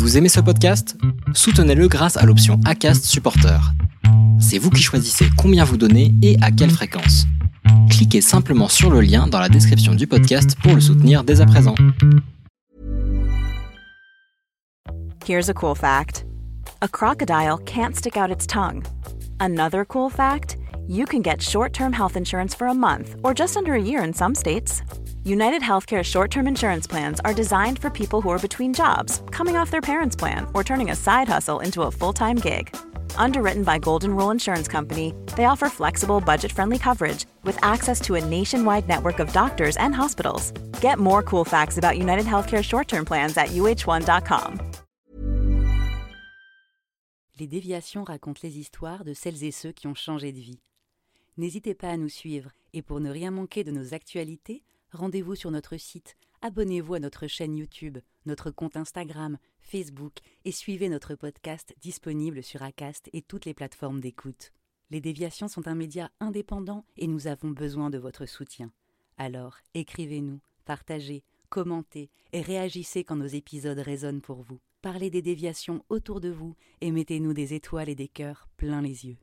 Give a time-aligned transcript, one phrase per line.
[0.00, 0.96] Vous aimez ce podcast?
[1.34, 3.60] Soutenez-le grâce à l'option ACAST Supporter.
[4.40, 7.26] C'est vous qui choisissez combien vous donnez et à quelle fréquence.
[7.90, 11.46] Cliquez simplement sur le lien dans la description du podcast pour le soutenir dès à
[11.46, 11.74] présent.
[15.28, 16.24] Here's a cool fact
[16.80, 18.82] a crocodile can't stick out its tongue.
[19.38, 20.56] Another cool fact
[20.88, 24.02] you can get short term health insurance for a month or just under a year
[24.02, 24.80] in some states.
[25.24, 29.54] United Healthcare short term insurance plans are designed for people who are between jobs, coming
[29.54, 32.74] off their parents' plan, or turning a side hustle into a full time gig.
[33.16, 38.14] Underwritten by Golden Rule Insurance Company, they offer flexible, budget friendly coverage with access to
[38.14, 40.52] a nationwide network of doctors and hospitals.
[40.80, 44.58] Get more cool facts about United Healthcare short term plans at uh1.com.
[47.38, 50.60] Les déviations racontent les histoires de celles et ceux qui ont changé de vie.
[51.36, 55.50] N'hésitez pas à nous suivre et pour ne rien manquer de nos actualités, rendez-vous sur
[55.50, 61.74] notre site, abonnez-vous à notre chaîne YouTube, notre compte Instagram, Facebook et suivez notre podcast
[61.80, 64.52] disponible sur Acast et toutes les plateformes d'écoute.
[64.90, 68.72] Les déviations sont un média indépendant et nous avons besoin de votre soutien.
[69.18, 74.60] Alors, écrivez-nous, partagez, commentez et réagissez quand nos épisodes résonnent pour vous.
[74.82, 79.06] Parlez des déviations autour de vous et mettez-nous des étoiles et des cœurs plein les
[79.06, 79.18] yeux.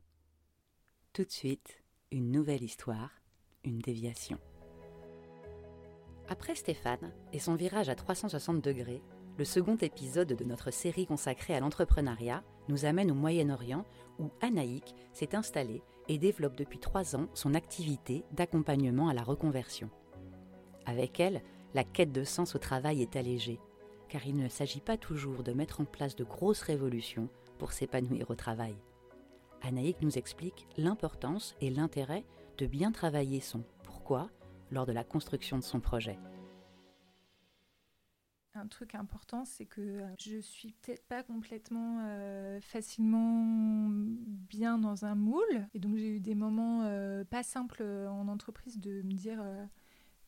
[1.12, 1.82] Tout de suite,
[2.12, 3.10] une nouvelle histoire,
[3.64, 4.38] une déviation.
[6.30, 9.02] Après Stéphane et son virage à 360 degrés,
[9.38, 13.86] le second épisode de notre série consacrée à l'entrepreneuriat nous amène au Moyen-Orient
[14.18, 19.88] où Anaïk s'est installée et développe depuis trois ans son activité d'accompagnement à la reconversion.
[20.84, 21.42] Avec elle,
[21.74, 23.58] la quête de sens au travail est allégée,
[24.10, 28.28] car il ne s'agit pas toujours de mettre en place de grosses révolutions pour s'épanouir
[28.30, 28.76] au travail.
[29.62, 32.24] Anaïk nous explique l'importance et l'intérêt
[32.58, 34.28] de bien travailler son pourquoi
[34.70, 36.18] lors de la construction de son projet.
[38.54, 45.04] Un truc important, c'est que euh, je suis peut-être pas complètement euh, facilement bien dans
[45.04, 45.68] un moule.
[45.74, 49.40] Et donc j'ai eu des moments euh, pas simples en entreprise de me dire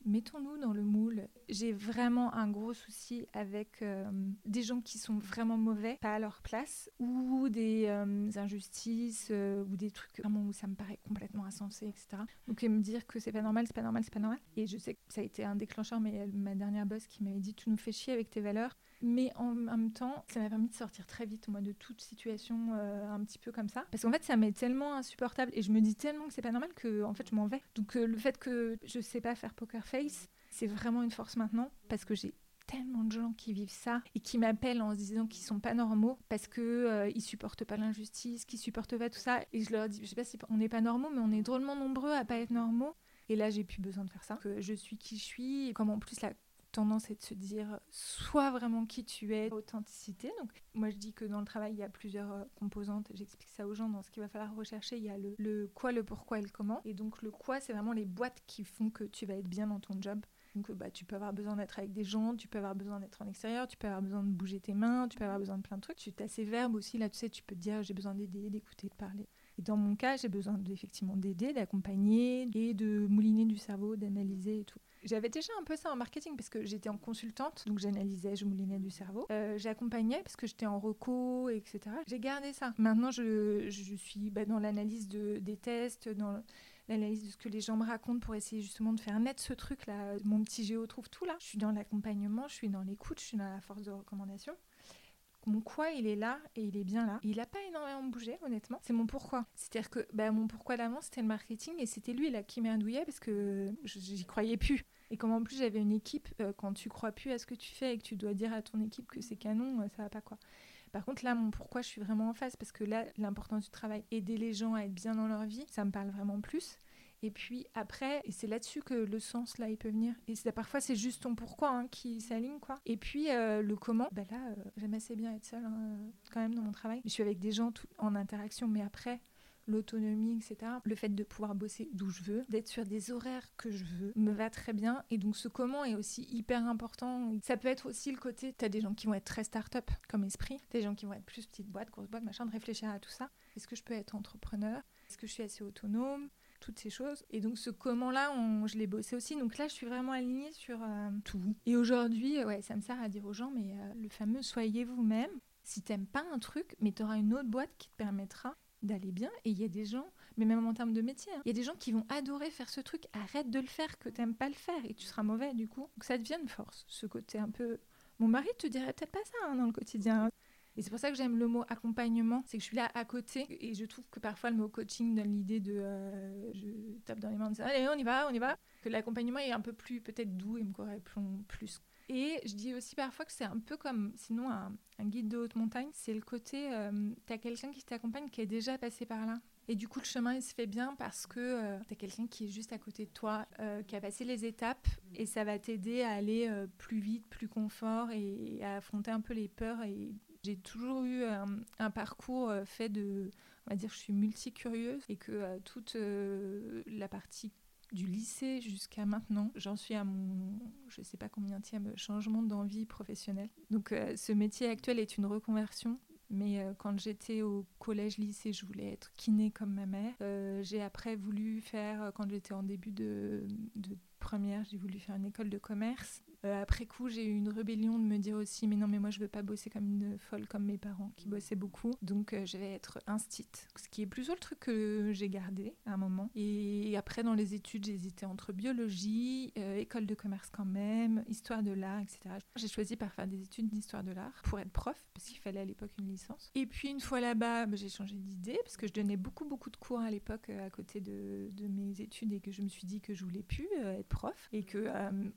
[0.05, 1.27] mettons-nous dans le moule.
[1.49, 4.09] J'ai vraiment un gros souci avec euh,
[4.45, 9.63] des gens qui sont vraiment mauvais, pas à leur place, ou des euh, injustices, euh,
[9.65, 12.23] ou des trucs vraiment où ça me paraît complètement insensé, etc.
[12.47, 14.39] Donc me dire que c'est pas normal, c'est pas normal, c'est pas normal.
[14.55, 17.39] Et je sais que ça a été un déclencheur, mais ma dernière boss qui m'avait
[17.39, 18.77] dit tu nous fais chier avec tes valeurs.
[19.01, 22.69] Mais en même temps, ça m'a permis de sortir très vite moi, de toute situation
[22.73, 23.85] euh, un petit peu comme ça.
[23.91, 26.51] Parce qu'en fait, ça m'est tellement insupportable et je me dis tellement que c'est pas
[26.51, 27.61] normal que en fait, je m'en vais.
[27.75, 31.37] Donc euh, le fait que je sais pas faire poker face, c'est vraiment une force
[31.37, 32.33] maintenant parce que j'ai
[32.67, 35.73] tellement de gens qui vivent ça et qui m'appellent en se disant qu'ils sont pas
[35.73, 39.41] normaux parce que euh, ils supportent pas l'injustice, qu'ils supportent pas tout ça.
[39.51, 41.41] Et je leur dis, je sais pas si on n'est pas normaux, mais on est
[41.41, 42.95] drôlement nombreux à pas être normaux.
[43.29, 44.37] Et là, j'ai plus besoin de faire ça.
[44.37, 45.69] Que je suis qui je suis.
[45.69, 46.33] Et comme en plus la
[46.71, 50.31] tendance est de se dire sois vraiment qui tu es, authenticité.
[50.39, 53.49] Donc moi je dis que dans le travail il y a plusieurs euh, composantes, j'explique
[53.49, 56.03] ça aux gens dans ce qu'il va falloir rechercher, il y a le, quoi, le
[56.03, 56.81] pourquoi et le comment.
[56.85, 59.67] Et donc le quoi c'est vraiment les boîtes qui font que tu vas être bien
[59.67, 60.25] dans ton job.
[60.55, 63.21] Donc bah, tu peux avoir besoin d'être avec des gens, tu peux avoir besoin d'être
[63.21, 65.61] en extérieur, tu peux avoir besoin de bouger tes mains, tu peux avoir besoin de
[65.61, 65.97] plein de trucs.
[65.97, 68.49] Tu as ces verbes aussi, là tu sais, tu peux te dire j'ai besoin d'aider,
[68.49, 69.27] d'écouter, de parler.
[69.57, 74.59] Et dans mon cas, j'ai besoin effectivement d'aider, d'accompagner et de mouliner du cerveau, d'analyser
[74.59, 74.79] et tout.
[75.03, 78.45] J'avais déjà un peu ça en marketing parce que j'étais en consultante, donc j'analysais, je
[78.45, 79.25] moulinais du cerveau.
[79.31, 81.95] Euh, j'accompagnais parce que j'étais en reco, etc.
[82.07, 82.73] J'ai gardé ça.
[82.77, 86.43] Maintenant, je, suis bah, dans l'analyse de, des tests, dans
[86.87, 89.53] l'analyse de ce que les gens me racontent pour essayer justement de faire naître ce
[89.53, 90.17] truc-là.
[90.23, 91.35] Mon petit géo trouve tout là.
[91.39, 94.53] Je suis dans l'accompagnement, je suis dans l'écoute, je suis dans la force de recommandation.
[95.47, 97.19] Mon quoi, il est là et il est bien là.
[97.23, 98.79] Il n'a pas énormément bougé, honnêtement.
[98.83, 99.45] C'est mon pourquoi.
[99.55, 103.05] C'est-à-dire que bah, mon pourquoi d'avant, c'était le marketing et c'était lui là qui m'indouillait
[103.05, 104.85] parce que j'y croyais plus.
[105.09, 107.55] Et comme en plus j'avais une équipe, euh, quand tu crois plus à ce que
[107.55, 110.03] tu fais et que tu dois dire à ton équipe que c'est canon, euh, ça
[110.03, 110.37] va pas quoi.
[110.91, 113.69] Par contre, là, mon pourquoi je suis vraiment en face parce que là, l'importance du
[113.69, 116.79] travail, aider les gens à être bien dans leur vie, ça me parle vraiment plus.
[117.21, 120.15] Et puis après, et c'est là-dessus que le sens là il peut venir.
[120.27, 122.79] Et parfois c'est juste ton pourquoi hein, qui s'aligne quoi.
[122.85, 125.97] Et puis euh, le comment, bah là euh, j'aime assez bien être seule hein,
[126.31, 127.01] quand même dans mon travail.
[127.05, 129.21] Je suis avec des gens tout, en interaction, mais après
[129.67, 130.71] l'autonomie, etc.
[130.83, 134.11] Le fait de pouvoir bosser d'où je veux, d'être sur des horaires que je veux,
[134.15, 135.03] me va très bien.
[135.09, 137.33] Et donc ce comment est aussi hyper important.
[137.43, 139.89] Ça peut être aussi le côté, tu as des gens qui vont être très start-up
[140.09, 142.89] comme esprit, des gens qui vont être plus petite boîte, grosse boîte, machin, de réfléchir
[142.89, 143.29] à tout ça.
[143.55, 144.81] Est-ce que je peux être entrepreneur?
[145.07, 146.29] Est-ce que je suis assez autonome?
[146.61, 147.25] Toutes ces choses.
[147.29, 148.33] Et donc ce comment-là,
[148.65, 149.35] je l'ai bossé aussi.
[149.35, 151.41] Donc là, je suis vraiment alignée sur euh, tout.
[151.65, 154.85] Et aujourd'hui, ouais, ça me sert à dire aux gens, mais euh, le fameux soyez
[154.85, 155.31] vous-même.
[155.63, 159.11] Si t'aimes pas un truc, mais tu auras une autre boîte qui te permettra d'aller
[159.11, 159.29] bien.
[159.45, 161.51] Et il y a des gens, mais même en termes de métier, hein, il y
[161.51, 163.05] a des gens qui vont adorer faire ce truc.
[163.13, 165.81] Arrête de le faire, que t'aimes pas le faire, et tu seras mauvais du coup.
[165.81, 167.79] Donc ça devient une force, ce côté un peu.
[168.19, 170.29] Mon mari te dirait peut-être pas ça hein, dans le quotidien.
[170.77, 173.03] Et c'est pour ça que j'aime le mot accompagnement, c'est que je suis là à
[173.03, 176.67] côté et je trouve que parfois le mot coaching donne l'idée de euh, je
[177.05, 179.51] tape dans les mains disant allez on y va, on y va, que l'accompagnement est
[179.51, 181.81] un peu plus peut-être doux et me correspond plus.
[182.07, 184.71] Et je dis aussi parfois que c'est un peu comme sinon un,
[185.01, 186.91] guide de haute montagne, c'est le côté euh,
[187.25, 189.39] tu as quelqu'un qui t'accompagne qui est déjà passé par là.
[189.67, 192.27] Et du coup, le chemin, il se fait bien parce que euh, tu as quelqu'un
[192.27, 193.45] qui est juste à côté de toi,
[193.87, 198.09] qui a passé les étapes, et ça va t'aider à aller plus vite, plus confort,
[198.11, 199.81] et, à affronter un peu les peurs
[200.43, 203.29] j'ai toujours eu un, parcours euh, fait de,
[203.67, 207.51] on va dire, je suis multicurieuse et que euh, toute euh, la partie
[207.91, 210.57] du lycée jusqu'à maintenant, j'en suis à mon,
[210.87, 213.49] je sais pas combien tième changement d'envie professionnelle.
[213.69, 215.99] Donc ce métier actuel est une reconversion.
[216.29, 220.13] Mais quand j'étais au collège-lycée, je voulais être kiné comme ma mère.
[220.63, 223.45] j'ai après voulu faire, quand j'étais en début de
[224.21, 226.23] première, j'ai voulu faire une école de commerce.
[226.45, 229.09] Euh, après coup, j'ai eu une rébellion de me dire aussi, mais non, mais moi,
[229.09, 231.91] je veux pas bosser comme une folle comme mes parents qui bossaient beaucoup.
[232.01, 233.67] Donc, euh, je vais être instite.
[233.75, 236.29] Ce qui est plutôt le truc que j'ai gardé à un moment.
[236.35, 241.61] Et après, dans les études, j'hésitais entre biologie, euh, école de commerce quand même, histoire
[241.63, 242.35] de l'art, etc.
[242.55, 245.59] J'ai choisi par faire des études d'histoire de l'art pour être prof, parce qu'il fallait
[245.59, 246.51] à l'époque une licence.
[246.55, 249.69] Et puis, une fois là-bas, bah, j'ai changé d'idée, parce que je donnais beaucoup, beaucoup
[249.69, 252.85] de cours à l'époque à côté de, de, mes études et que je me suis
[252.85, 254.87] dit que je voulais plus être prof et que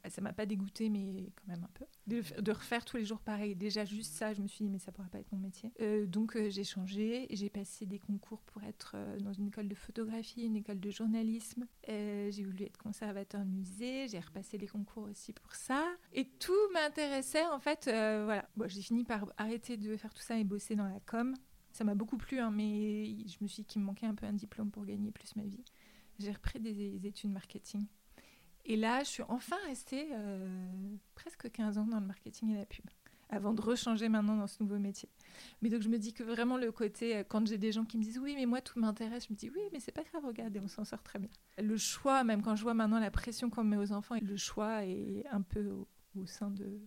[0.08, 1.84] ça m'a pas dégoûté mais quand même un peu.
[2.06, 3.54] De, refaire tous les jours pareil.
[3.54, 5.72] Déjà, juste ça, je me suis dit, mais ça pourrait pas être mon métier.
[5.80, 7.26] Euh, donc, euh, j'ai changé.
[7.30, 10.90] J'ai passé des concours pour être euh, dans une école de photographie, une école de
[10.90, 11.66] journalisme.
[11.86, 14.06] j'ai voulu être conservateur musée.
[14.08, 15.84] J'ai repassé les concours aussi pour ça.
[16.12, 17.84] Et tout m'intéressait, en fait.
[17.84, 18.48] voilà.
[18.56, 21.34] Bon, j'ai fini par arrêter de faire tout ça et bosser dans la com.
[21.72, 24.26] Ça m'a beaucoup plu, hein, mais je me suis dit qu'il me manquait un peu
[24.26, 25.64] un diplôme pour gagner plus ma vie.
[26.20, 27.86] J'ai repris des études marketing.
[28.66, 32.64] Et là, je suis enfin restée euh, presque 15 ans dans le marketing et la
[32.64, 32.84] pub,
[33.28, 35.08] avant de rechanger maintenant dans ce nouveau métier.
[35.60, 37.98] Mais donc, je me dis que vraiment, le côté, euh, quand j'ai des gens qui
[37.98, 40.24] me disent oui, mais moi, tout m'intéresse, je me dis oui, mais c'est pas grave,
[40.24, 41.28] regardez, on s'en sort très bien.
[41.58, 44.84] Le choix, même quand je vois maintenant la pression qu'on met aux enfants, le choix
[44.84, 45.68] est un peu
[46.16, 46.80] au, sein de,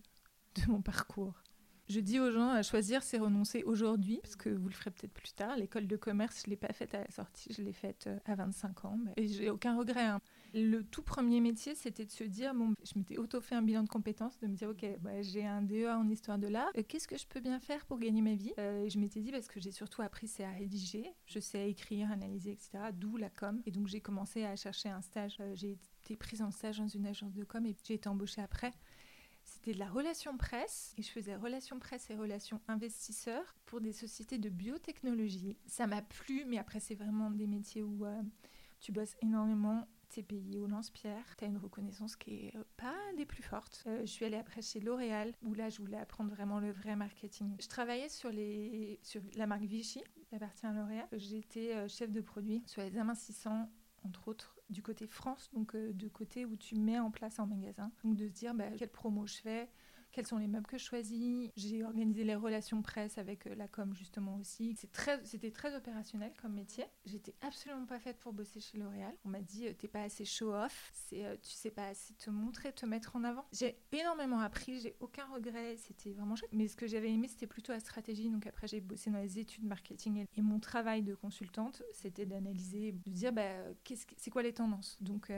[0.66, 1.44] mon parcours.
[1.88, 5.32] Je dis aux gens, choisir, c'est renoncer aujourd'hui, parce que vous le ferez peut-être plus
[5.32, 5.56] tard.
[5.56, 8.18] L'école de commerce, je ne l'ai pas faite à la sortie, je l'ai faite euh,
[8.26, 8.98] à 25 ans.
[9.16, 10.04] Et j'ai aucun regret.
[10.04, 10.20] Hein.
[10.54, 14.38] Le tout premier métier, c'était de se dire, je m'étais auto-fait un bilan de compétences,
[14.40, 17.18] de me dire, ok, bah, j'ai un DEA en histoire de l'art, euh, qu'est-ce que
[17.18, 18.54] je peux bien faire pour gagner ma vie?
[18.58, 22.10] Euh, Je m'étais dit, parce que j'ai surtout appris, c'est à rédiger, je sais écrire,
[22.10, 23.60] analyser, etc., d'où la com.
[23.66, 26.88] Et donc j'ai commencé à chercher un stage, euh, j'ai été prise en stage dans
[26.88, 28.72] une agence de com et j'ai été embauchée après.
[29.44, 33.92] C'était de la relation presse et je faisais relation presse et relations investisseurs pour des
[33.92, 35.56] sociétés de biotechnologie.
[35.66, 38.04] Ça m'a plu, mais après c'est vraiment des métiers où
[38.78, 39.86] tu bosses énormément
[40.18, 43.84] t'es payé au lance-pierre, t'as une reconnaissance qui est euh, pas des plus fortes.
[43.86, 46.96] Euh, je suis allée après chez L'Oréal, où là, je voulais apprendre vraiment le vrai
[46.96, 47.54] marketing.
[47.60, 51.06] Je travaillais sur, les, sur la marque Vichy, qui appartient à L'Oréal.
[51.12, 53.70] J'étais euh, chef de produit sur les amincissants,
[54.02, 57.92] entre autres du côté France, donc du côté où tu mets en place un magasin.
[58.02, 59.70] Donc de se dire bah, quelle promo je fais,
[60.12, 61.50] quels sont les meubles que je choisis.
[61.56, 64.74] J'ai organisé les relations presse avec euh, la com justement aussi.
[64.76, 66.84] C'était très, opérationnel comme métier.
[67.04, 69.12] J'étais absolument pas faite pour bosser chez L'Oréal.
[69.24, 72.72] On m'a dit, euh, t'es pas assez show-off, euh, tu sais pas assez te montrer,
[72.72, 73.44] te mettre en avant.
[73.52, 76.50] J'ai énormément appris, j'ai aucun regret, c'était vraiment chouette.
[76.52, 78.30] Mais ce que j'avais aimé, c'était plutôt la stratégie.
[78.30, 82.92] Donc après, j'ai bossé dans les études marketing et, mon travail de consultante, c'était d'analyser,
[82.92, 83.42] de dire, bah,
[84.16, 84.96] c'est quoi les tendances?
[85.00, 85.30] Donc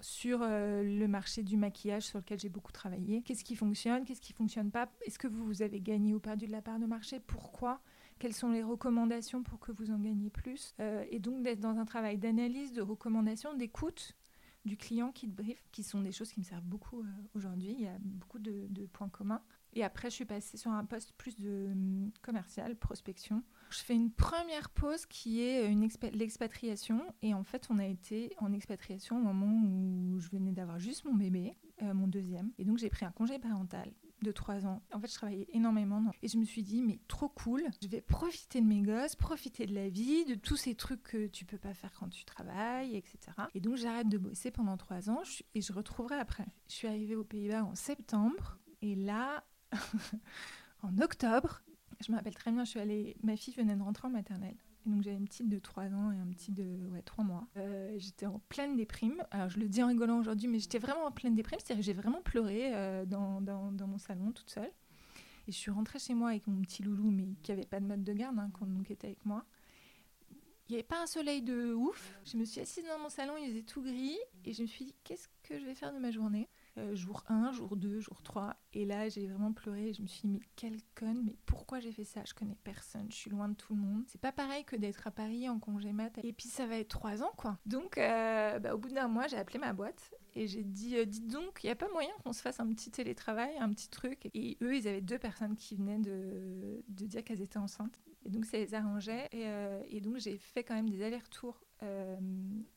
[0.00, 4.32] sur le marché du maquillage sur lequel j'ai beaucoup travaillé, qu'est-ce qui fonctionne, qu'est-ce qui
[4.32, 4.88] fonctionne pas?
[5.06, 7.20] Est-ce que vous avez gagné ou perdu de la part de marché?
[7.20, 7.80] Pourquoi?
[8.18, 10.74] Quelles sont les recommandations pour que vous en gagniez plus?
[10.80, 14.16] Euh, Et donc d'être dans un travail d'analyse, de recommandation, d'écoute
[14.64, 17.74] du client qui te brief, qui sont des choses qui me servent beaucoup euh, aujourd'hui.
[17.78, 19.42] Il y a beaucoup de, points communs.
[19.74, 23.42] Et après, je suis passée sur un poste plus de hum, commercial, prospection.
[23.74, 27.02] Je fais une première pause qui est une l'expatriation.
[27.22, 31.04] Et en fait, on a été en expatriation au moment où je venais d'avoir juste
[31.04, 32.52] mon bébé, euh, mon deuxième.
[32.58, 34.80] Et donc, j'ai pris un congé parental de 3 ans.
[34.92, 36.04] En fait, je travaillais énormément.
[36.22, 39.66] Et je me suis dit, mais trop cool, je vais profiter de mes gosses, profiter
[39.66, 42.94] de la vie, de tous ces trucs que tu peux pas faire quand tu travailles,
[42.94, 43.18] etc.
[43.54, 45.22] Et donc, j'arrête de bosser pendant 3 ans
[45.56, 46.46] et je retrouverai après.
[46.68, 48.56] Je suis arrivée aux Pays-Bas en septembre.
[48.82, 49.42] Et là,
[50.82, 51.64] en octobre,
[52.04, 54.56] je me rappelle très bien, je suis allée, ma fille venait de rentrer en maternelle
[54.86, 57.46] donc j'avais une petite de 3 ans et un petit de ouais, 3 mois.
[57.56, 59.22] Euh, j'étais en pleine déprime.
[59.30, 61.58] Alors je le dis en rigolant aujourd'hui, mais j'étais vraiment en pleine déprime.
[61.58, 63.40] C'est-à-dire que j'ai vraiment pleuré euh, dans,
[63.86, 64.70] mon salon toute seule.
[65.46, 67.86] Et je suis rentrée chez moi avec mon petit loulou, mais qui avait pas de
[67.86, 69.44] mode de garde, hein, quand, donc était avec moi.
[70.68, 72.18] Il n'y avait pas un soleil de ouf.
[72.24, 74.18] Je me suis assise dans mon salon, il faisait tout gris.
[74.44, 76.48] Et je me suis dit, qu'est-ce que je vais faire de ma journée?
[76.76, 78.56] Euh, jour 1, jour 2, jour 3.
[78.72, 79.92] Et là, j'ai vraiment pleuré.
[79.92, 82.22] Je me suis dit, mais quelle conne, mais pourquoi j'ai fait ça?
[82.26, 84.02] Je connais personne, je suis loin de tout le monde.
[84.08, 86.18] C'est pas pareil que d'être à Paris en congé mat.
[86.24, 87.58] Et puis, ça va être 3 ans, quoi.
[87.64, 91.04] Donc, euh, bah, au bout d'un mois, j'ai appelé ma boîte et j'ai dit, euh,
[91.04, 93.88] dites donc, il n'y a pas moyen qu'on se fasse un petit télétravail, un petit
[93.88, 94.28] truc?
[94.34, 98.02] Et eux, ils avaient deux personnes qui venaient de, de dire qu'elles étaient enceintes.
[98.24, 99.28] Et donc, ça les arrangeait.
[99.32, 99.44] Et,
[99.96, 102.16] et donc, j'ai fait quand même des allers-retours euh,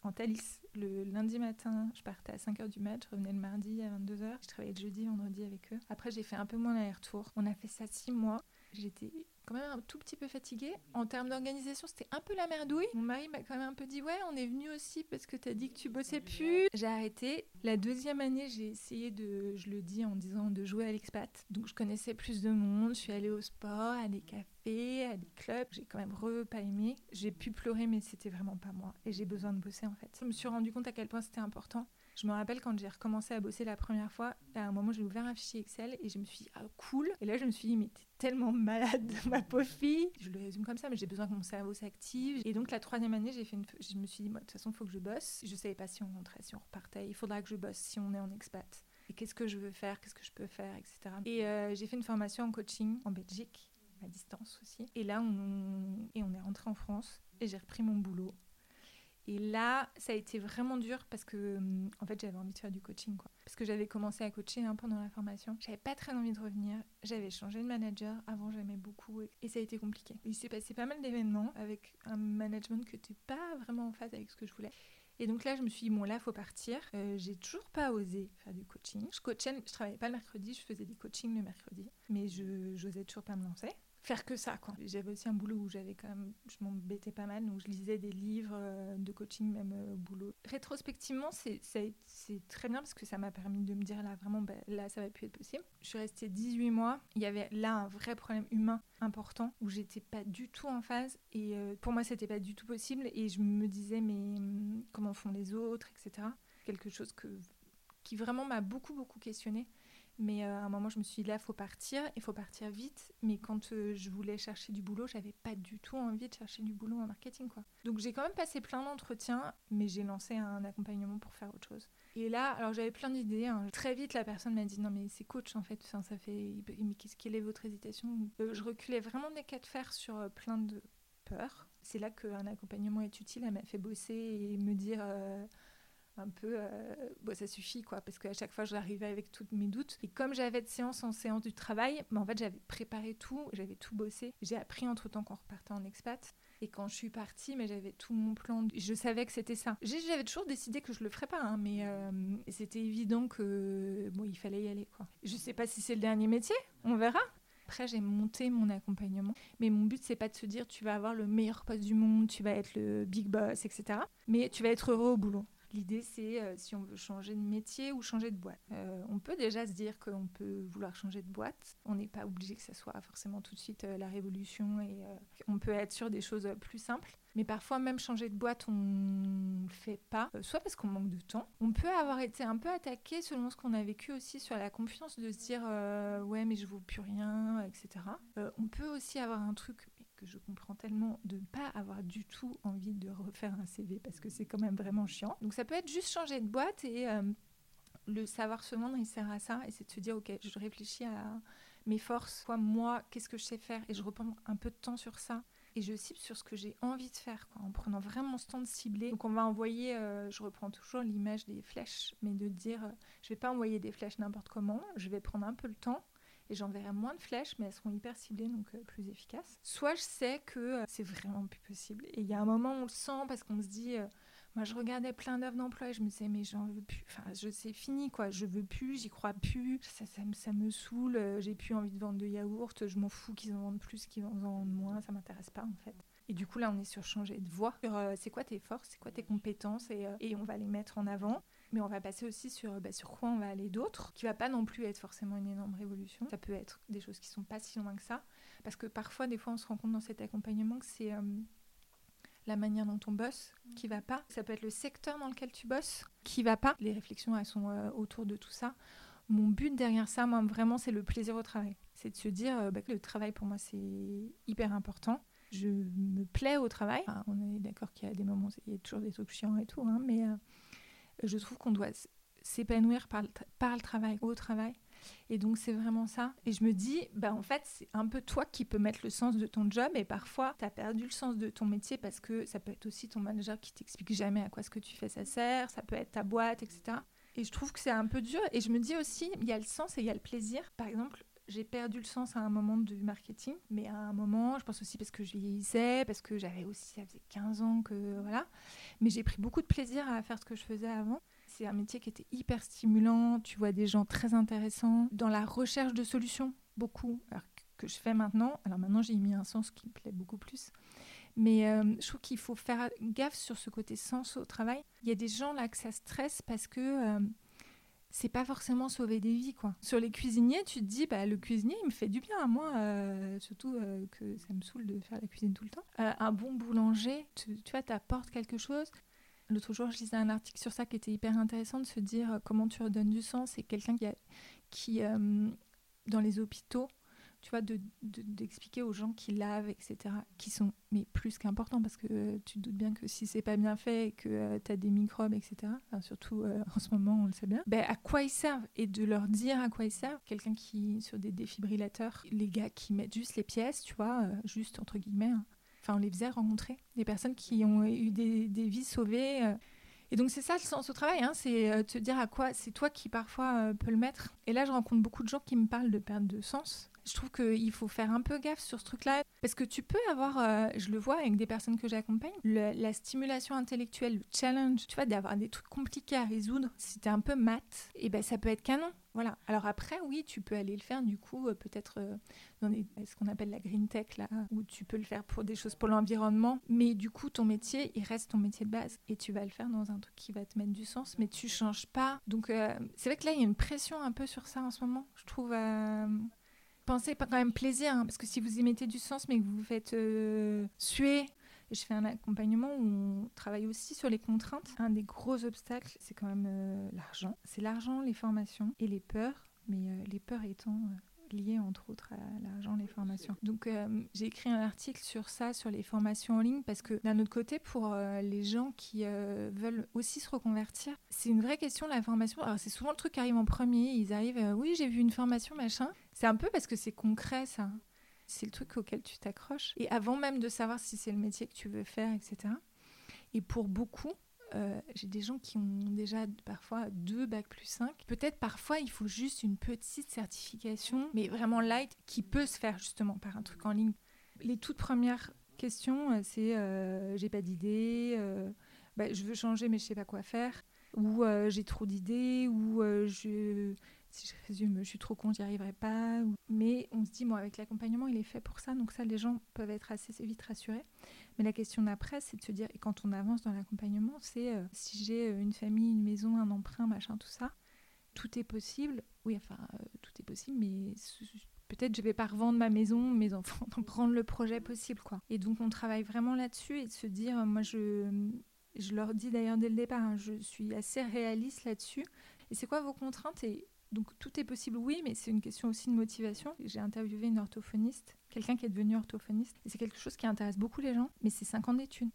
[0.03, 0.59] en Thalys.
[0.75, 4.37] Le lundi matin, je partais à 5h du mat, je revenais le mardi à 22h.
[4.41, 5.79] Je travaillais le jeudi, vendredi avec eux.
[5.89, 7.31] Après, j'ai fait un peu moins d'aller-retour.
[7.35, 8.43] On a fait ça six mois.
[8.73, 9.11] J'étais
[9.47, 10.73] quand même un tout petit peu fatiguée.
[10.93, 12.87] En termes d'organisation, c'était un peu la merdouille.
[12.93, 15.37] Mon mari m'a quand même un peu dit Ouais, on est venu aussi parce que
[15.37, 16.67] t'as dit que tu bossais plus.
[16.73, 17.47] J'ai arrêté.
[17.63, 21.45] La deuxième année, j'ai essayé de, je le dis en disant, de jouer à l'expat.
[21.49, 22.89] Donc je connaissais plus de monde.
[22.89, 25.67] Je suis allée au sport, à des cafés, à des clubs.
[25.71, 26.97] J'ai quand même re pas aimé.
[27.11, 28.93] J'ai pu pleurer, mais c'était vraiment pas moi.
[29.05, 30.17] Et j'ai besoin de bosser en fait.
[30.19, 31.87] Je me suis rendu compte à quel point c'était important.
[32.17, 35.03] Je me rappelle quand j'ai recommencé à bosser la première fois, à un moment j'ai
[35.03, 37.11] ouvert un fichier Excel et je me suis dit ah cool.
[37.21, 40.09] Et là je me suis dit mais t'es tellement malade ma pauvre fille.
[40.19, 42.41] Je le résume comme ça mais j'ai besoin que mon cerveau s'active.
[42.43, 43.65] Et donc la troisième année j'ai fait une...
[43.79, 45.41] je me suis dit moi de toute façon il faut que je bosse.
[45.43, 47.07] Je savais pas si on rentrait, si on repartait.
[47.07, 48.83] Il faudra que je bosse si on est en expat.
[49.09, 51.15] Et qu'est-ce que je veux faire, qu'est-ce que je peux faire, etc.
[51.23, 53.71] Et euh, j'ai fait une formation en coaching en Belgique
[54.03, 54.87] à distance aussi.
[54.95, 58.33] Et là, on, on est rentré en France et j'ai repris mon boulot.
[59.27, 62.57] Et là, ça a été vraiment dur parce que, hum, en fait, j'avais envie de
[62.57, 63.29] faire du coaching, quoi.
[63.43, 65.57] Parce que j'avais commencé à coacher hein, pendant la formation.
[65.59, 66.77] J'avais pas très envie de revenir.
[67.03, 68.15] J'avais changé de manager.
[68.25, 70.15] Avant, j'aimais beaucoup et ça a été compliqué.
[70.23, 74.13] Il s'est passé pas mal d'événements avec un management que n'était pas vraiment en phase
[74.13, 74.71] avec ce que je voulais.
[75.19, 76.79] Et donc là, je me suis dit, bon, là, faut partir.
[76.93, 79.07] Euh, j'ai toujours pas osé faire du coaching.
[79.11, 81.89] Je coachais, je travaillais pas le mercredi, je faisais des coachings le mercredi.
[82.09, 83.71] Mais je n'osais toujours pas me lancer
[84.07, 84.73] faire que ça quoi.
[84.85, 87.97] J'avais aussi un boulot où j'avais quand même je m'embêtais pas mal donc je lisais
[87.97, 90.33] des livres euh, de coaching même euh, au boulot.
[90.45, 91.59] Rétrospectivement, c'est
[92.47, 95.01] très bien parce que ça m'a permis de me dire là vraiment ben, là ça
[95.01, 95.63] va plus être possible.
[95.81, 99.69] Je suis restée 18 mois, il y avait là un vrai problème humain important où
[99.69, 103.09] j'étais pas du tout en phase et euh, pour moi c'était pas du tout possible
[103.13, 106.29] et je me disais mais hum, comment font les autres etc.
[106.63, 107.27] Quelque chose que
[108.05, 109.67] qui vraiment m'a beaucoup beaucoup questionné
[110.19, 112.33] mais euh, à un moment, je me suis dit, là, il faut partir, il faut
[112.33, 113.13] partir vite.
[113.21, 116.63] Mais quand euh, je voulais chercher du boulot, j'avais pas du tout envie de chercher
[116.63, 117.47] du boulot en marketing.
[117.47, 117.63] Quoi.
[117.83, 121.67] Donc j'ai quand même passé plein d'entretiens, mais j'ai lancé un accompagnement pour faire autre
[121.67, 121.87] chose.
[122.15, 123.45] Et là, alors j'avais plein d'idées.
[123.45, 123.67] Hein.
[123.71, 125.81] Très vite, la personne m'a dit, non, mais c'est coach en fait.
[125.83, 126.55] Ça fait...
[126.79, 128.09] Mais qu'est-ce quelle est votre hésitation?
[128.39, 130.81] Euh, Je reculais vraiment des cas de fer sur plein de
[131.25, 131.67] peurs.
[131.83, 133.43] C'est là qu'un accompagnement est utile.
[133.45, 134.99] Elle m'a fait bosser et me dire
[136.19, 139.97] un peu, euh, ça suffit, quoi, parce qu'à chaque fois, j'arrivais avec tous mes doutes.
[140.03, 143.49] Et comme j'avais de séance en séance du travail, mais en fait, j'avais préparé tout,
[143.53, 144.33] j'avais tout bossé.
[144.41, 146.35] J'ai appris entre-temps qu'on repartait en expat.
[146.61, 148.67] Et quand je suis partie, mais j'avais tout mon plan.
[148.73, 149.77] Je savais que c'était ça.
[149.81, 152.11] J'avais toujours décidé que je le ferais pas, hein, mais euh,
[152.47, 154.87] c'était évident que bon, il fallait y aller.
[154.97, 155.07] Quoi.
[155.23, 157.19] Je sais pas si c'est le dernier métier, on verra.
[157.67, 159.33] Après, j'ai monté mon accompagnement.
[159.59, 161.93] Mais mon but, c'est pas de se dire tu vas avoir le meilleur poste du
[161.93, 163.99] monde, tu vas être le big boss, etc.
[164.27, 165.45] Mais tu vas être heureux au boulot.
[165.73, 168.59] L'idée, c'est euh, si on veut changer de métier ou changer de boîte.
[168.71, 171.77] Euh, on peut déjà se dire qu'on peut vouloir changer de boîte.
[171.85, 175.03] On n'est pas obligé que ce soit forcément tout de suite euh, la révolution et
[175.47, 177.17] on peut être sur des choses plus simples.
[177.35, 181.09] Mais parfois, même changer de boîte, on ne le fait pas, soit parce qu'on manque
[181.09, 181.47] de temps.
[181.59, 184.69] On peut avoir été un peu attaqué selon ce qu'on a vécu aussi sur la
[184.69, 185.61] confiance de se dire
[186.25, 188.05] ouais, mais je vaux plus rien, etc.
[188.57, 192.25] on peut aussi avoir un truc que je comprends tellement de ne pas avoir du
[192.25, 195.37] tout envie de refaire un CV parce que c'est quand même vraiment chiant.
[195.41, 197.21] Donc ça peut être juste changer de boîte et euh,
[198.07, 200.59] le savoir se vendre, il sert à ça et c'est de se dire ok, je
[200.59, 201.39] réfléchis à
[201.85, 204.75] mes forces, quoi, moi, qu'est-ce que je sais faire et je reprends un peu de
[204.75, 205.43] temps sur ça
[205.75, 208.59] et je cible sur ce que j'ai envie de faire, en prenant vraiment ce temps
[208.59, 209.11] de cibler.
[209.11, 212.91] Donc on va envoyer, euh, je reprends toujours l'image des flèches, mais de dire, euh,
[213.21, 216.03] je vais pas envoyer des flèches n'importe comment, je vais prendre un peu le temps
[216.49, 219.59] et j'enverrai moins de flèches, mais elles seront hyper ciblées, donc euh, plus efficaces.
[219.63, 222.05] Soit je sais que euh, c'est vraiment plus possible.
[222.13, 223.95] Et il y a un moment, on le sent parce qu'on se dit.
[223.95, 224.07] Euh,
[224.55, 227.05] moi, je regardais plein d'offres d'emploi et je me disais, mais j'en veux plus.
[227.05, 228.31] Enfin, je sais, fini, quoi.
[228.31, 229.79] Je veux plus, j'y crois plus.
[229.83, 231.37] Ça, ça, ça me saoule.
[231.37, 232.87] J'ai plus envie de vendre de yaourt.
[232.87, 234.99] Je m'en fous qu'ils en vendent plus, qu'ils en vendent moins.
[235.01, 236.06] Ça m'intéresse pas, en fait.
[236.29, 237.73] Et du coup, là, on est sur changer de voie.
[238.17, 241.07] c'est quoi tes forces, c'est quoi tes compétences et, et, on va les mettre en
[241.07, 241.41] avant.
[241.71, 244.33] Mais on va passer aussi sur, bah, sur quoi on va aller d'autre, qui va
[244.33, 246.27] pas non plus être forcément une énorme révolution.
[246.29, 248.23] Ça peut être des choses qui sont pas si loin que ça.
[248.63, 251.21] Parce que parfois, des fois, on se rend compte dans cet accompagnement que c'est euh,
[252.47, 254.23] la manière dont on bosse qui va pas.
[254.29, 256.75] Ça peut être le secteur dans lequel tu bosses qui va pas.
[256.79, 258.75] Les réflexions, elles sont euh, autour de tout ça.
[259.29, 261.75] Mon but derrière ça, moi, vraiment, c'est le plaisir au travail.
[261.93, 265.21] C'est de se dire euh, bah, que le travail, pour moi, c'est hyper important.
[265.51, 267.03] Je me plais au travail.
[267.27, 269.57] on est d'accord qu'il y a des moments, il y a toujours des trucs chiants
[269.57, 270.23] et tout, hein, mais
[271.23, 271.91] je trouve qu'on doit
[272.41, 273.23] s'épanouir par,
[273.59, 274.73] par le travail, au travail.
[275.29, 276.33] Et donc, c'est vraiment ça.
[276.45, 279.09] Et je me dis, bah, en fait, c'est un peu toi qui peux mettre le
[279.09, 279.91] sens de ton job.
[279.95, 282.85] Et parfois, tu as perdu le sens de ton métier parce que ça peut être
[282.85, 285.69] aussi ton manager qui t'explique jamais à quoi ce que tu fais ça sert.
[285.69, 286.97] Ça peut être ta boîte, etc.
[287.35, 288.41] Et je trouve que c'est un peu dur.
[288.51, 290.19] Et je me dis aussi, il y a le sens et il y a le
[290.19, 290.61] plaisir.
[290.75, 294.59] Par exemple, j'ai perdu le sens à un moment du marketing, mais à un moment,
[294.59, 297.81] je pense aussi parce que je vieillissais, parce que j'avais aussi, ça faisait 15 ans
[297.81, 298.45] que voilà.
[299.01, 301.21] Mais j'ai pris beaucoup de plaisir à faire ce que je faisais avant.
[301.45, 303.39] C'est un métier qui était hyper stimulant.
[303.39, 307.19] Tu vois des gens très intéressants dans la recherche de solutions, beaucoup.
[307.31, 307.43] Alors,
[307.77, 308.59] que je fais maintenant.
[308.65, 310.71] Alors maintenant, j'ai mis un sens qui me plaît beaucoup plus.
[311.35, 314.83] Mais euh, je trouve qu'il faut faire gaffe sur ce côté sens au travail.
[315.03, 317.19] Il y a des gens là que ça stresse parce que euh,
[318.09, 319.75] c'est pas forcément sauver des vies quoi.
[319.81, 322.47] Sur les cuisiniers, tu te dis bah le cuisinier il me fait du bien à
[322.47, 323.79] moi, euh, surtout
[324.11, 325.83] que ça me saoule de faire la cuisine tout le temps.
[325.97, 328.87] un bon boulanger, tu, tu vois, t'apportes quelque chose.
[329.49, 332.33] L'autre jour, je lisais un article sur ça qui était hyper intéressant de se dire
[332.33, 333.51] euh, comment tu redonnes du sens.
[333.51, 334.05] C'est quelqu'un qui,
[334.69, 335.49] qui euh,
[336.07, 336.89] dans les hôpitaux,
[337.41, 339.97] tu vois, d'expliquer de, aux gens qui lavent, etc.,
[340.37, 343.41] qui sont mais plus qu'importants parce que euh, tu te doutes bien que si c'est
[343.41, 346.43] pas bien fait que tu as des microbes, etc., surtout
[346.75, 348.67] en ce moment, on le sait bien, ben, à quoi ils servent?
[348.75, 350.21] Et de leur dire à quoi ils servent?
[350.25, 354.79] Quelqu'un qui, sur des défibrillateurs, les gars qui mettent juste les pièces, tu vois, juste
[354.79, 355.45] entre guillemets, hein,
[355.93, 359.43] on les faisait rencontrer, des personnes qui ont eu des, vies sauvées.
[359.43, 359.53] Euh.
[360.11, 362.53] Et donc c'est ça le sens au travail, hein, c'est euh, te dire à quoi,
[362.53, 364.33] c'est toi qui parfois euh, peux le mettre.
[364.45, 366.89] Et là je rencontre beaucoup de gens qui me parlent de perte de sens.
[367.07, 369.97] Je trouve qu'il faut faire un peu gaffe sur ce truc-là, parce que tu peux
[370.11, 374.95] avoir, je le vois avec des personnes que j'accompagne, la stimulation intellectuelle, le challenge, tu
[374.95, 376.69] vois, d'avoir des trucs compliqués à résoudre.
[376.77, 377.63] Si t'es un peu mat,
[377.95, 378.91] et eh ben ça peut être canon.
[379.17, 379.35] Voilà.
[379.47, 382.15] Alors après, oui, tu peux aller le faire du coup, euh, peut-être euh,
[382.61, 382.71] dans
[383.03, 385.73] ce qu'on appelle la green tech, là, où tu peux le faire pour des choses
[385.73, 386.59] pour l'environnement.
[386.69, 388.99] Mais du coup, ton métier, il reste ton métier de base.
[389.09, 391.27] Et tu vas le faire dans un truc qui va te mettre du sens, mais
[391.27, 392.21] tu changes pas.
[392.27, 394.61] Donc, euh, c'est vrai que là, il y a une pression un peu sur ça
[394.61, 395.07] en ce moment.
[395.15, 395.51] Je trouve.
[396.87, 399.43] Pensez quand même plaisir, hein, parce que si vous y mettez du sens, mais que
[399.43, 399.95] vous vous faites
[400.79, 401.27] suer
[401.71, 404.73] je fais un accompagnement où on travaille aussi sur les contraintes.
[404.77, 407.37] Un des gros obstacles, c'est quand même euh, l'argent.
[407.43, 410.95] C'est l'argent, les formations et les peurs, mais euh, les peurs étant euh,
[411.33, 413.35] liées entre autres à l'argent, les formations.
[413.43, 413.69] Donc
[414.13, 417.29] j'ai écrit un article sur ça, sur les formations en ligne, parce que d'un autre
[417.29, 422.41] côté, pour les gens qui veulent aussi se reconvertir, c'est une vraie question la formation.
[422.41, 423.91] Alors c'est souvent le truc qui arrive en premier.
[423.91, 425.89] Ils arrivent, oui j'ai vu une formation machin.
[426.13, 427.69] C'est un peu parce que c'est concret ça.
[428.25, 429.73] C'est le truc auquel tu t'accroches.
[429.77, 432.53] Et avant même de savoir si c'est le métier que tu veux faire, etc.
[433.33, 434.13] Et pour beaucoup,
[434.55, 437.91] euh, j'ai des gens qui ont déjà parfois deux bacs plus 5.
[438.07, 442.77] Peut-être parfois il faut juste une petite certification, mais vraiment light, qui peut se faire
[442.77, 443.93] justement par un truc en ligne.
[444.41, 448.17] Les toutes premières questions, euh, c'est euh, j'ai pas d'idée,
[448.95, 450.63] bah, je veux changer mais je sais pas quoi faire,
[450.95, 452.81] ou j'ai trop d'idées, ou
[454.17, 456.21] si je résume, je suis trop con, j'y arriverai pas.
[456.49, 459.17] Mais on se dit, bon, avec l'accompagnement, il est fait pour ça, donc ça, les
[459.17, 460.85] gens peuvent être assez vite rassurés.
[461.37, 464.55] Mais la question d'après, c'est de se dire, et quand on avance dans l'accompagnement, c'est
[464.55, 467.53] euh, si j'ai euh, une famille, une maison, un emprunt, machin, tout ça,
[468.15, 469.03] tout est possible.
[469.25, 470.95] Oui, enfin, euh, tout est possible, mais
[471.67, 475.21] peut-être je vais pas revendre ma maison, mes enfants, donc rendre le projet possible, quoi.
[475.29, 478.31] Et donc on travaille vraiment là-dessus et de se dire, moi je,
[478.75, 482.05] je leur dis d'ailleurs dès le départ, hein, je suis assez réaliste là-dessus.
[482.49, 483.43] Et c'est quoi vos contraintes
[483.91, 486.55] donc tout est possible, oui, mais c'est une question aussi de motivation.
[486.63, 490.57] J'ai interviewé une orthophoniste, quelqu'un qui est devenu orthophoniste, et c'est quelque chose qui intéresse
[490.57, 492.11] beaucoup les gens, mais c'est 5 ans d'études.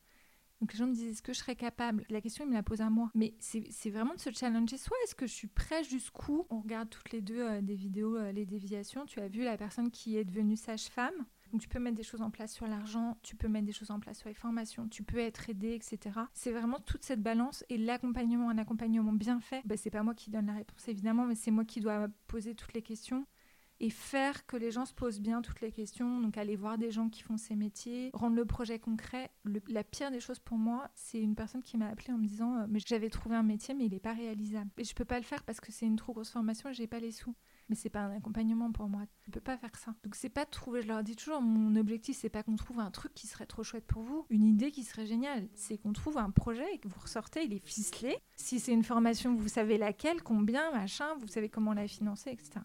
[0.63, 2.05] Donc les gens me disent est-ce que je serais capable?
[2.09, 3.11] La question, il me la pose à moi.
[3.17, 4.79] Mais c'est vraiment de se challenger.
[4.79, 6.47] Soit est-ce que je suis prêt jusqu'où?
[6.51, 9.05] On regarde toutes les deux euh, des vidéos, euh, les déviations.
[9.05, 11.27] Tu as vu la personne qui est devenue sage-femme?
[11.53, 13.91] Donc tu peux mettre des choses en place sur l'argent, tu peux mettre des choses
[13.91, 16.19] en place sur les formations, tu peux être aidé, etc.
[16.33, 20.15] C'est vraiment toute cette balance et l'accompagnement, un accompagnement bien fait, ben, c'est pas moi
[20.15, 23.27] qui donne la réponse évidemment, mais c'est moi qui dois poser toutes les questions
[23.83, 26.21] et faire que les gens se posent bien toutes les questions.
[26.21, 29.31] Donc aller voir des gens qui font ces métiers, rendre le projet concret.
[29.69, 32.57] la pire des choses pour moi, c'est une personne qui m'a appelé en me disant
[32.57, 34.71] euh, mais j'avais trouvé un métier mais il n'est pas réalisable.
[34.79, 36.87] Et je peux pas le faire parce que c'est une trop grosse formation et j'ai
[36.87, 37.35] pas les sous
[37.69, 39.03] mais c'est pas un accompagnement pour moi.
[39.27, 39.95] Je peux pas faire ça.
[40.05, 42.79] Donc c'est pas de trouver, je leur dis toujours, mon objectif c'est pas qu'on trouve
[42.79, 45.49] un truc qui serait trop chouette pour vous, une idée qui serait géniale.
[45.55, 48.17] C'est qu'on trouve un projet et que vous ressortez, il est ficelé.
[48.37, 52.61] Si c'est une formation, vous savez laquelle, combien, machin, vous savez comment la financer, etc.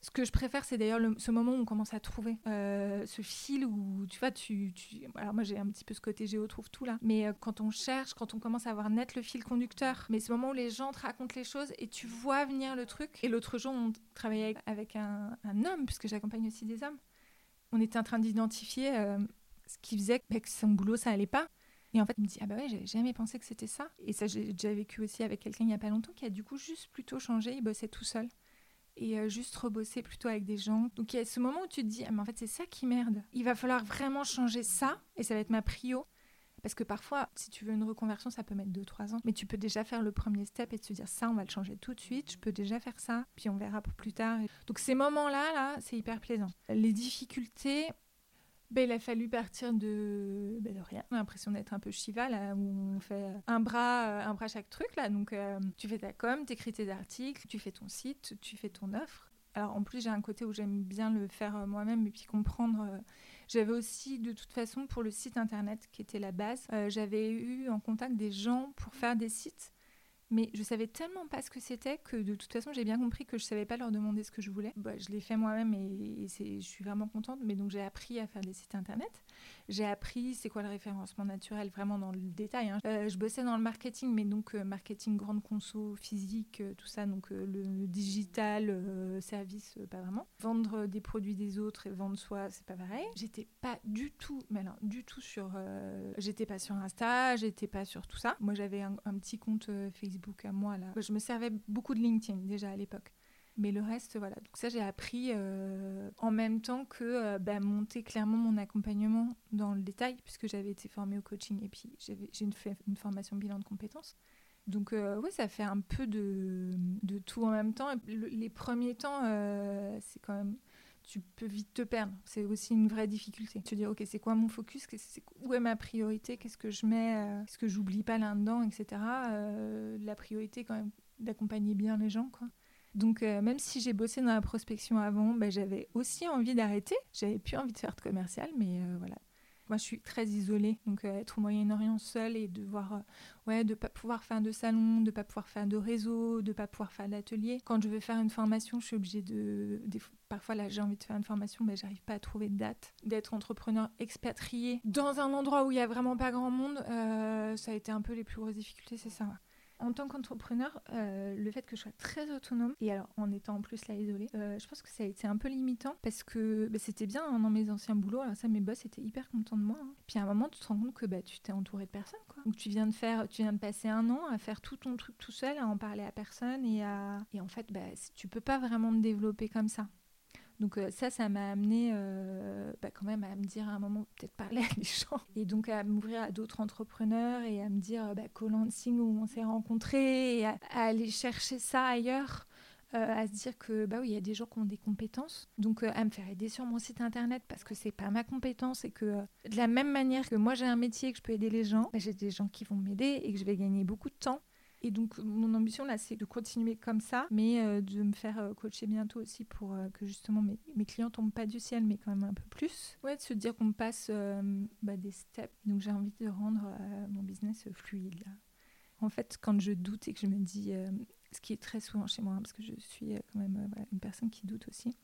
[0.00, 3.20] Ce que je préfère, c'est d'ailleurs ce moment où on commence à trouver euh, ce
[3.20, 4.72] fil où, tu vois, tu,
[5.16, 6.98] Alors moi, j'ai un petit peu ce côté géo trouve tout là.
[7.02, 10.20] Mais euh, quand on cherche, quand on commence à avoir net le fil conducteur, mais
[10.20, 13.18] ce moment où les gens te racontent les choses et tu vois venir le truc.
[13.24, 16.98] Et l'autre jour, on travaillait avec un, homme, puisque j'accompagne aussi des hommes.
[17.72, 19.18] On était en train d'identifier euh,
[19.66, 21.48] ce qui faisait bah, que son boulot, ça allait pas.
[21.92, 23.88] Et en fait, il me dit Ah bah ouais, j'avais jamais pensé que c'était ça.
[23.98, 26.30] Et ça, j'ai déjà vécu aussi avec quelqu'un il y a pas longtemps qui a
[26.30, 27.52] du coup juste plutôt changé.
[27.54, 28.28] Il bossait tout seul.
[29.00, 30.90] Et euh, juste rebosser plutôt avec des gens.
[30.96, 32.46] Donc il y a ce moment où tu te dis Ah, mais en fait, c'est
[32.46, 33.22] ça qui merde.
[33.32, 35.00] Il va falloir vraiment changer ça.
[35.16, 36.06] Et ça va être ma prio.
[36.62, 39.20] Parce que parfois, si tu veux une reconversion, ça peut mettre 2-3 ans.
[39.24, 41.50] Mais tu peux déjà faire le premier step et te dire ça, on va le
[41.50, 42.32] changer tout de suite.
[42.32, 43.24] Je peux déjà faire ça.
[43.36, 44.38] Puis on verra pour plus tard.
[44.66, 46.50] Donc ces moments-là, là, c'est hyper plaisant.
[46.68, 47.86] Les difficultés,
[48.70, 51.02] ben, il a fallu partir de, ben, de rien.
[51.10, 54.94] L'impression d'être un peu Shiva, où on fait un bras, un bras chaque truc.
[54.96, 55.08] Là.
[55.08, 58.56] Donc, euh, tu fais ta com, tu écris tes articles, tu fais ton site, tu
[58.56, 59.30] fais ton offre.
[59.54, 62.24] Alors, en plus, j'ai un côté où j'aime bien le faire euh, moi-même et puis
[62.24, 62.82] comprendre.
[62.82, 62.98] Euh,
[63.48, 67.70] j'avais aussi, de toute façon, pour le site internet qui était la base, j'avais eu
[67.70, 69.72] en contact des gens pour faire des sites
[70.30, 73.24] mais je savais tellement pas ce que c'était que de toute façon j'ai bien compris
[73.24, 74.72] que je savais pas leur demander ce que je voulais.
[74.76, 77.38] Bah, je l'ai fait moi-même et, je suis vraiment contente.
[77.42, 79.22] Mais donc j'ai appris à faire des sites internet.
[79.68, 82.70] J'ai appris c'est quoi le référencement naturel vraiment dans le détail.
[82.70, 82.78] Hein.
[82.84, 86.86] Euh, je bossais dans le marketing, mais donc euh, marketing grande conso, physique, euh, tout
[86.86, 87.06] ça.
[87.06, 90.26] Donc le digital, service, pas vraiment.
[90.40, 93.04] Vendre des produits des autres et vendre soi, c'est pas pareil.
[93.16, 95.50] J'étais pas du tout, mais alors du tout sur.
[96.18, 98.36] j'étais pas sur Insta, j'étais pas sur tout ça.
[98.40, 100.86] Moi j'avais un, un petit compte Facebook à moi là.
[100.96, 103.12] Je me servais beaucoup de LinkedIn déjà à l'époque.
[103.58, 104.36] Mais le reste, voilà.
[104.36, 109.36] Donc ça, j'ai appris euh, en même temps que euh, bah, monter clairement mon accompagnement
[109.50, 112.52] dans le détail, puisque j'avais été formée au coaching et puis j'ai une,
[112.86, 114.16] une, formation bilan de compétences.
[114.68, 116.70] Donc euh, oui, ça fait un peu de,
[117.02, 117.88] de, tout en même temps.
[118.06, 119.22] les premiers temps,
[120.02, 120.56] c'est quand même
[121.08, 122.12] tu peux vite te perdre.
[122.26, 123.62] C'est aussi une vraie difficulté.
[123.62, 124.86] Te dis, ok, c'est quoi mon focus?
[125.40, 126.36] Où est ma priorité?
[126.36, 129.00] Qu'est-ce que je mets euh, Est-ce que j'oublie pas là-dedans, etc.
[129.30, 132.46] Euh, la priorité, quand même, d'accompagner bien les gens, quoi.
[132.94, 136.96] Donc, euh, même si j'ai bossé dans la prospection avant, ben, j'avais aussi envie d'arrêter.
[137.14, 139.16] J'avais plus envie de faire de commercial, mais voilà,
[139.68, 142.98] moi, je suis très isolée, donc euh, être au Moyen-Orient seule et de voir, euh,
[143.46, 146.66] ouais, de pas pouvoir faire de salon, de pas pouvoir faire de réseau, de pas
[146.66, 147.60] pouvoir faire d'atelier.
[147.64, 149.80] Quand je veux faire une formation, je suis obligée de,
[150.28, 152.94] parfois là, j'ai envie de faire une formation, mais j'arrive pas à trouver de date.
[153.04, 157.56] D'être entrepreneur expatrié dans un endroit où il y a vraiment pas grand monde, euh,
[157.56, 159.26] ça a été un peu les plus grosses difficultés, c'est ça
[159.78, 163.56] en tant qu'entrepreneur, euh, le fait que je sois très autonome, et alors en étant
[163.56, 166.22] en plus là isolée, euh, je pense que ça a été un peu limitant parce
[166.22, 168.20] que bah, c'était bien hein, dans mes anciens boulots.
[168.20, 169.78] Alors ça, mes boss étaient hyper contents de moi.
[169.80, 169.94] Hein.
[170.06, 172.20] Puis à un moment, tu te rends compte que bah, tu t'es entouré de personnes.
[172.28, 172.42] Quoi.
[172.56, 175.16] Tu viens de faire, tu viens de passer un an à faire tout ton truc
[175.18, 177.80] tout seul, à en parler à personne et à et en fait, bah,
[178.14, 179.88] tu peux pas vraiment te développer comme ça.
[180.60, 183.78] Donc euh, ça, ça m'a amené euh, bah, quand même à me dire à un
[183.78, 187.68] moment, peut-être parler à des gens, et donc à m'ouvrir à d'autres entrepreneurs et à
[187.68, 192.46] me dire, bah, Lansing où on s'est rencontrés, et à, aller chercher ça ailleurs.
[192.94, 194.78] Euh, à se dire que bah oui il y a des gens qui ont des
[194.78, 198.24] compétences donc à me faire aider sur mon site internet parce que c'est pas ma
[198.24, 201.22] compétence et que de la même manière que moi j'ai un métier et que je
[201.22, 203.56] peux aider les gens bah, j'ai des gens qui vont m'aider et que je vais
[203.56, 204.40] gagner beaucoup de temps
[204.82, 208.38] et donc, mon ambition, là, c'est de continuer comme ça, mais euh, de me faire
[208.38, 211.84] euh, coacher bientôt aussi pour euh, que justement mes, mes, clients tombent pas du ciel,
[211.84, 212.96] mais quand même un peu plus.
[213.02, 214.10] Ouais, de se dire qu'on passe
[214.82, 215.52] bah, des steps.
[215.64, 216.62] Donc, j'ai envie de rendre
[217.10, 218.24] mon business fluide.
[219.00, 220.72] En fait, quand je doute et que je me dis,
[221.32, 224.00] ce qui est très souvent chez moi, hein, parce que je suis quand même une
[224.00, 224.96] personne qui doute aussi,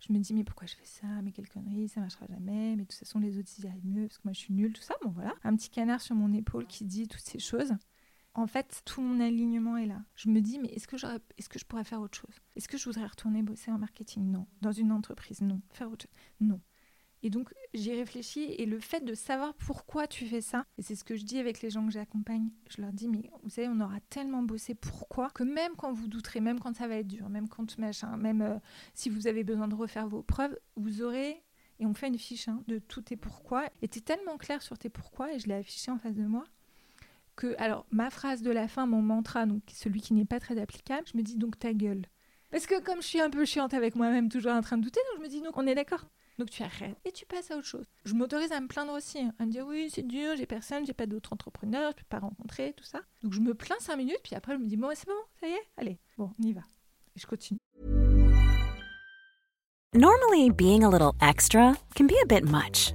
[0.00, 2.76] je me dis, mais pourquoi je fais ça Mais quelle connerie, ça marchera jamais.
[2.76, 4.54] Mais de toute façon, les autres, ils y arrivent mieux, parce que moi, je suis
[4.54, 4.94] nulle, tout ça.
[5.02, 5.34] Bon, voilà.
[5.44, 7.74] Un petit canard sur mon épaule qui dit toutes ces choses
[8.34, 10.02] en fait, tout mon alignement est là.
[10.14, 12.36] Je me dis, mais est-ce que, je pourrais faire autre chose?
[12.56, 14.30] Est-ce que je voudrais retourner bosser en marketing?
[14.30, 14.46] Non.
[14.60, 15.40] Dans une entreprise?
[15.40, 15.60] Non.
[15.72, 16.14] Faire autre chose?
[16.40, 16.60] Non.
[17.22, 20.94] Et donc, j'y réfléchis et le fait de savoir pourquoi tu fais ça, et c'est
[20.94, 23.68] ce que je dis avec les gens que j'accompagne, je leur dis, mais vous savez,
[23.68, 27.06] on aura tellement bossé pourquoi que même quand vous douterez, même quand ça va être
[27.06, 28.58] dur, même quand machin, même euh,
[28.94, 31.42] si vous avez besoin de refaire vos preuves, vous aurez,
[31.78, 34.78] et on fait une fiche hein, de tout tes pourquoi, et tu tellement clair sur
[34.78, 36.44] tes pourquoi, et je l'ai affiché en face de moi,
[37.58, 41.06] alors, ma phrase de la fin, mon mantra, donc celui qui n'est pas très applicable,
[41.12, 42.06] je me dis donc ta gueule.
[42.50, 45.00] Parce que comme je suis un peu chiante avec moi-même, toujours en train de douter,
[45.10, 46.06] donc je me dis donc on est d'accord.
[46.38, 47.84] Donc tu arrêtes et tu passes à autre chose.
[48.04, 50.86] Je m'autorise à me plaindre aussi, hein, à me dire oui c'est dur, j'ai personne,
[50.86, 53.00] j'ai pas d'autres entrepreneurs, je peux pas rencontrer, tout ça.
[53.22, 55.48] Donc je me plains cinq minutes, puis après je me dis bon c'est bon, ça
[55.48, 56.62] y est, allez, bon on y va.
[57.14, 57.60] Et je continue.
[59.94, 62.94] Normally being a little extra can be a bit much,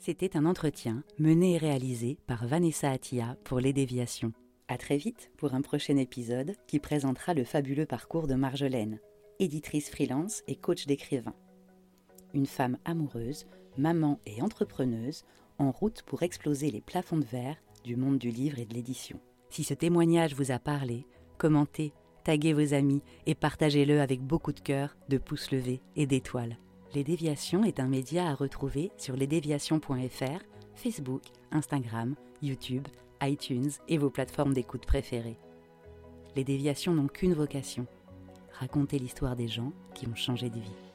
[0.00, 4.32] C'était un entretien mené et réalisé par Vanessa Attia pour Les Déviations.
[4.68, 9.00] À très vite pour un prochain épisode qui présentera le fabuleux parcours de Marjolaine,
[9.40, 11.34] éditrice freelance et coach d'écrivain.
[12.32, 15.24] Une femme amoureuse, maman et entrepreneuse
[15.58, 19.18] en route pour exploser les plafonds de verre du monde du livre et de l'édition.
[19.50, 21.06] Si ce témoignage vous a parlé,
[21.38, 26.56] commentez, taguez vos amis et partagez-le avec beaucoup de cœur, de pouces levés et d'étoiles.
[26.94, 30.42] Les Déviations est un média à retrouver sur lesdéviations.fr,
[30.74, 31.22] Facebook,
[31.52, 32.88] Instagram, YouTube,
[33.22, 35.38] iTunes et vos plateformes d'écoute préférées.
[36.34, 37.86] Les Déviations n'ont qu'une vocation
[38.52, 40.87] raconter l'histoire des gens qui ont changé de vie.